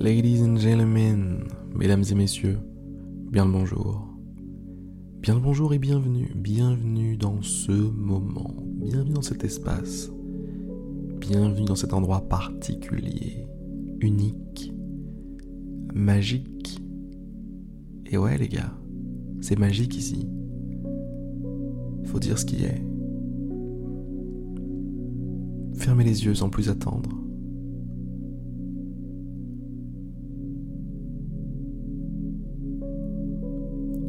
[0.00, 2.58] Ladies and gentlemen, mesdames et messieurs,
[3.30, 4.04] bien le bonjour.
[5.20, 10.10] Bien le bonjour et bienvenue, bienvenue dans ce moment, bienvenue dans cet espace,
[11.20, 13.46] bienvenue dans cet endroit particulier,
[14.00, 14.74] unique,
[15.94, 16.82] magique.
[18.06, 18.74] Et ouais les gars,
[19.40, 20.28] c'est magique ici.
[22.06, 22.84] Faut dire ce qui est.
[25.76, 27.23] Fermez les yeux sans plus attendre.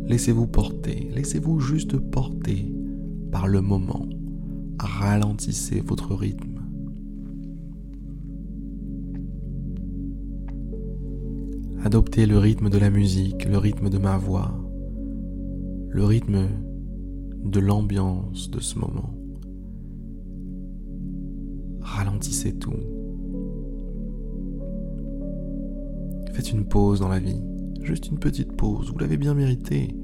[0.08, 2.72] Laissez-vous porter, laissez-vous juste porter
[3.32, 4.08] par le moment.
[4.80, 6.62] Ralentissez votre rythme.
[11.84, 14.52] Adoptez le rythme de la musique, le rythme de ma voix,
[15.90, 16.50] le rythme
[17.44, 19.14] de l'ambiance de ce moment.
[21.82, 22.74] Ralentissez tout.
[26.34, 27.42] Faites une pause dans la vie.
[27.86, 29.96] Juste une petite pause, vous l'avez bien mérité.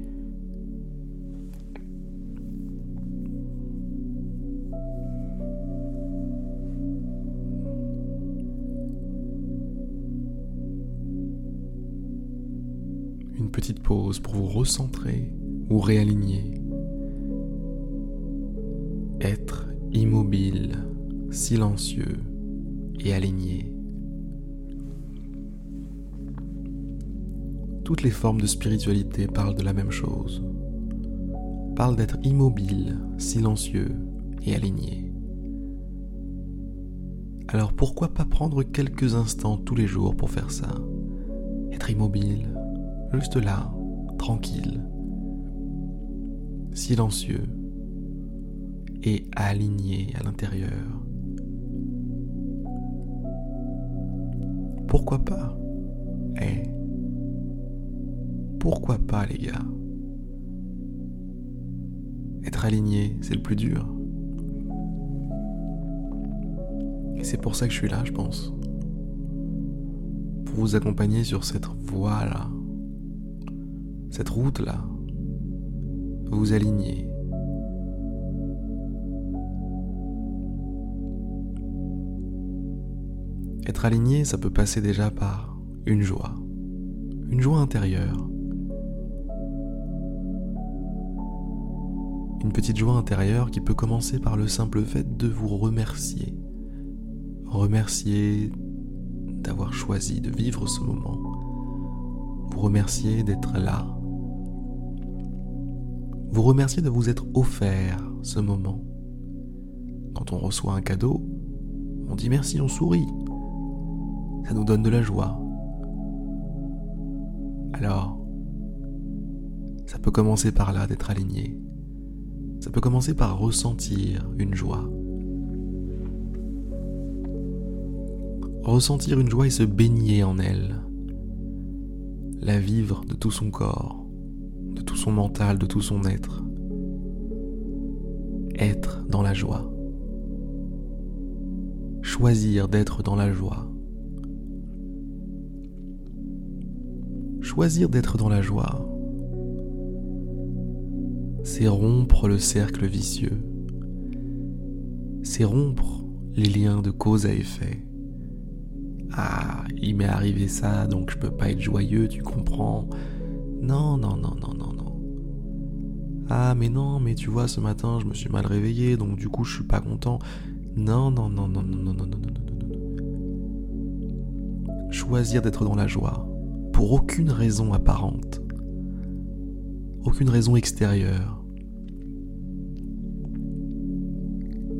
[13.36, 15.32] Une petite pause pour vous recentrer
[15.68, 16.54] ou réaligner.
[19.20, 20.78] Être immobile,
[21.32, 22.20] silencieux
[23.00, 23.71] et aligné.
[27.84, 30.42] Toutes les formes de spiritualité parlent de la même chose.
[31.74, 33.96] Parlent d'être immobile, silencieux
[34.46, 35.12] et aligné.
[37.48, 40.68] Alors pourquoi pas prendre quelques instants tous les jours pour faire ça?
[41.72, 42.48] Être immobile,
[43.12, 43.74] juste là,
[44.16, 44.80] tranquille,
[46.72, 47.44] silencieux
[49.02, 50.70] et aligné à l'intérieur.
[54.86, 55.58] Pourquoi pas?
[56.40, 56.71] Eh
[58.62, 59.66] pourquoi pas les gars
[62.44, 63.92] Être aligné, c'est le plus dur.
[67.16, 68.54] Et c'est pour ça que je suis là, je pense.
[70.44, 72.50] Pour vous accompagner sur cette voie-là.
[74.10, 74.84] Cette route-là.
[76.30, 77.08] Vous aligner.
[83.66, 86.36] Être aligné, ça peut passer déjà par une joie.
[87.28, 88.28] Une joie intérieure
[92.42, 96.36] Une petite joie intérieure qui peut commencer par le simple fait de vous remercier.
[97.46, 98.50] Remercier
[99.42, 101.18] d'avoir choisi de vivre ce moment.
[102.50, 103.86] Vous remercier d'être là.
[106.32, 108.82] Vous remercier de vous être offert ce moment.
[110.12, 111.24] Quand on reçoit un cadeau,
[112.08, 113.06] on dit merci, on sourit.
[114.48, 115.40] Ça nous donne de la joie.
[117.72, 118.18] Alors,
[119.86, 121.56] ça peut commencer par là d'être aligné.
[122.62, 124.88] Ça peut commencer par ressentir une joie.
[128.62, 130.76] Ressentir une joie et se baigner en elle.
[132.40, 134.06] La vivre de tout son corps,
[134.76, 136.44] de tout son mental, de tout son être.
[138.54, 139.68] Être dans la joie.
[142.00, 143.68] Choisir d'être dans la joie.
[147.40, 148.88] Choisir d'être dans la joie,
[151.44, 153.42] c'est rompre le cercle vicieux,
[155.22, 156.04] c'est rompre
[156.34, 157.84] les liens de cause à effet.
[159.12, 162.88] Ah, il m'est arrivé ça, donc je peux pas être joyeux, tu comprends
[163.60, 165.02] Non, non, non, non, non, non.
[166.30, 169.28] Ah, mais non, mais tu vois, ce matin, je me suis mal réveillé, donc du
[169.28, 170.18] coup, je suis pas content.
[170.76, 172.76] Non, non, non, non, non, non, non, non, non, non,
[174.86, 174.90] non.
[174.90, 176.26] Choisir d'être dans la joie,
[176.72, 178.40] pour aucune raison apparente
[180.04, 181.44] aucune raison extérieure.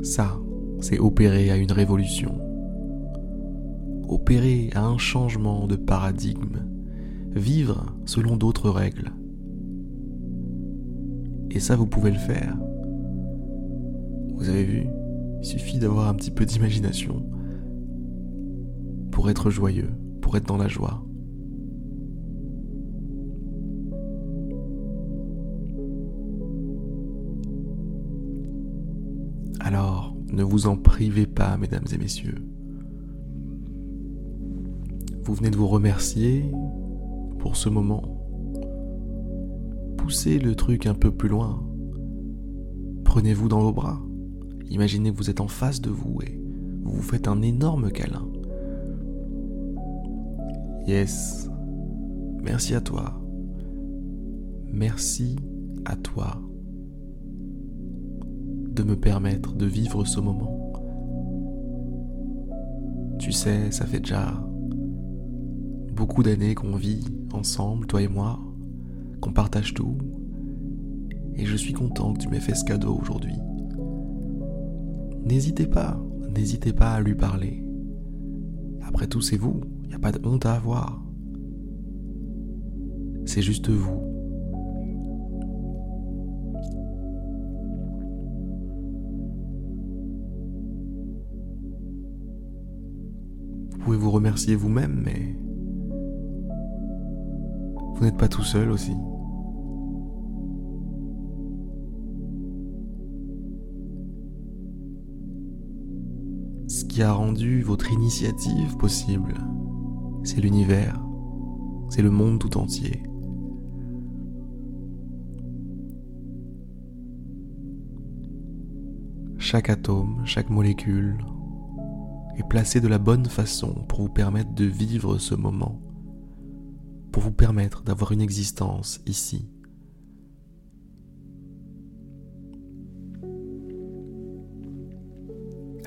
[0.02, 0.38] Ça,
[0.80, 2.40] c'est opérer à une révolution,
[4.08, 6.58] opérer à un changement de paradigme,
[7.34, 9.12] vivre selon d'autres règles.
[11.50, 12.56] Et ça, vous pouvez le faire.
[14.34, 14.86] Vous avez vu,
[15.40, 17.24] il suffit d'avoir un petit peu d'imagination
[19.12, 19.90] pour être joyeux,
[20.20, 21.04] pour être dans la joie.
[29.60, 32.42] Alors, ne vous en privez pas, mesdames et messieurs.
[35.24, 36.44] Vous venez de vous remercier
[37.38, 38.18] pour ce moment.
[39.96, 41.62] Poussez le truc un peu plus loin.
[43.04, 44.00] Prenez-vous dans vos bras.
[44.68, 46.42] Imaginez que vous êtes en face de vous et
[46.82, 48.26] vous vous faites un énorme câlin.
[50.86, 51.48] Yes.
[52.42, 53.20] Merci à toi.
[54.72, 55.36] Merci
[55.84, 56.40] à toi
[58.72, 60.72] de me permettre de vivre ce moment.
[63.18, 64.42] Tu sais, ça fait déjà
[65.94, 68.40] beaucoup d'années qu'on vit ensemble, toi et moi,
[69.20, 69.96] qu'on partage tout,
[71.36, 73.36] et je suis content que tu m'aies fait ce cadeau aujourd'hui.
[75.24, 76.00] N'hésitez pas,
[76.34, 77.64] n'hésitez pas à lui parler.
[78.82, 81.02] Après tout, c'est vous, il n'y a pas de honte à avoir.
[83.24, 84.11] C'est juste vous.
[94.12, 95.34] Remercier vous-même, mais
[97.94, 98.92] vous n'êtes pas tout seul aussi.
[106.68, 109.32] Ce qui a rendu votre initiative possible,
[110.24, 111.02] c'est l'univers,
[111.88, 113.02] c'est le monde tout entier.
[119.38, 121.16] Chaque atome, chaque molécule
[122.36, 125.80] est placé de la bonne façon pour vous permettre de vivre ce moment
[127.12, 129.46] pour vous permettre d'avoir une existence ici.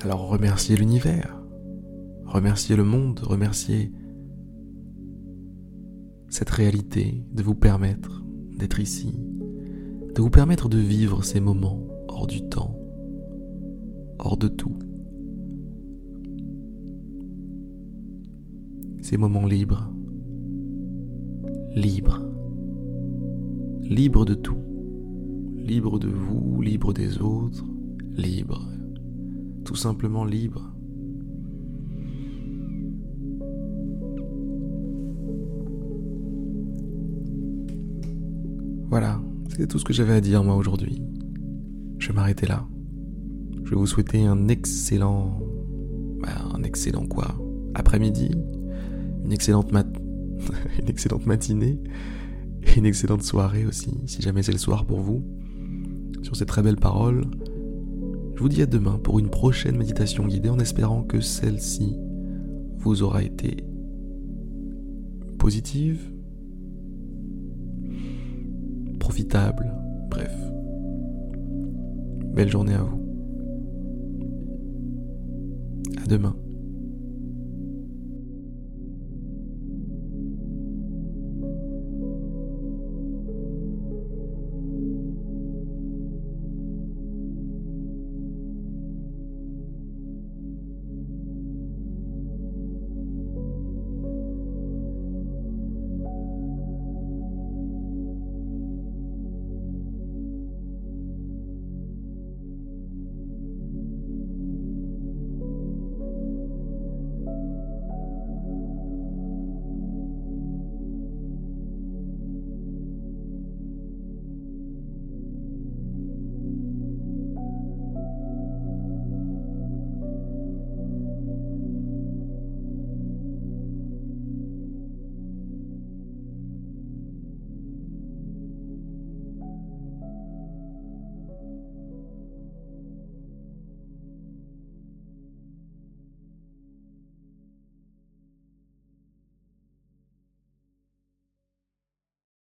[0.01, 1.41] Alors remerciez l'univers,
[2.25, 3.91] remerciez le monde, remerciez
[6.29, 8.23] cette réalité de vous permettre
[8.55, 9.17] d'être ici,
[10.13, 12.77] de vous permettre de vivre ces moments hors du temps,
[14.19, 14.77] hors de tout.
[19.05, 19.87] Ces moments libres
[21.75, 22.25] libre.
[23.83, 24.57] Libre de tout.
[25.57, 27.63] Libre de vous, libre des autres,
[28.17, 28.67] libre.
[29.63, 30.73] Tout simplement libre.
[38.89, 40.99] Voilà, c'est tout ce que j'avais à dire moi aujourd'hui.
[41.99, 42.67] Je vais m'arrêter là.
[43.65, 45.39] Je vais vous souhaiter un excellent...
[46.23, 47.35] Bah, un excellent quoi?
[47.75, 48.31] Après-midi?
[49.25, 49.87] Une excellente mat
[50.79, 51.79] une excellente matinée
[52.63, 55.23] et une excellente soirée aussi, si jamais c'est le soir pour vous.
[56.23, 57.25] Sur ces très belles paroles,
[58.35, 61.97] je vous dis à demain pour une prochaine méditation guidée en espérant que celle-ci
[62.77, 63.63] vous aura été
[65.37, 66.11] positive,
[68.99, 69.73] profitable,
[70.09, 70.35] bref.
[72.33, 73.01] Belle journée à vous.
[76.03, 76.35] À demain.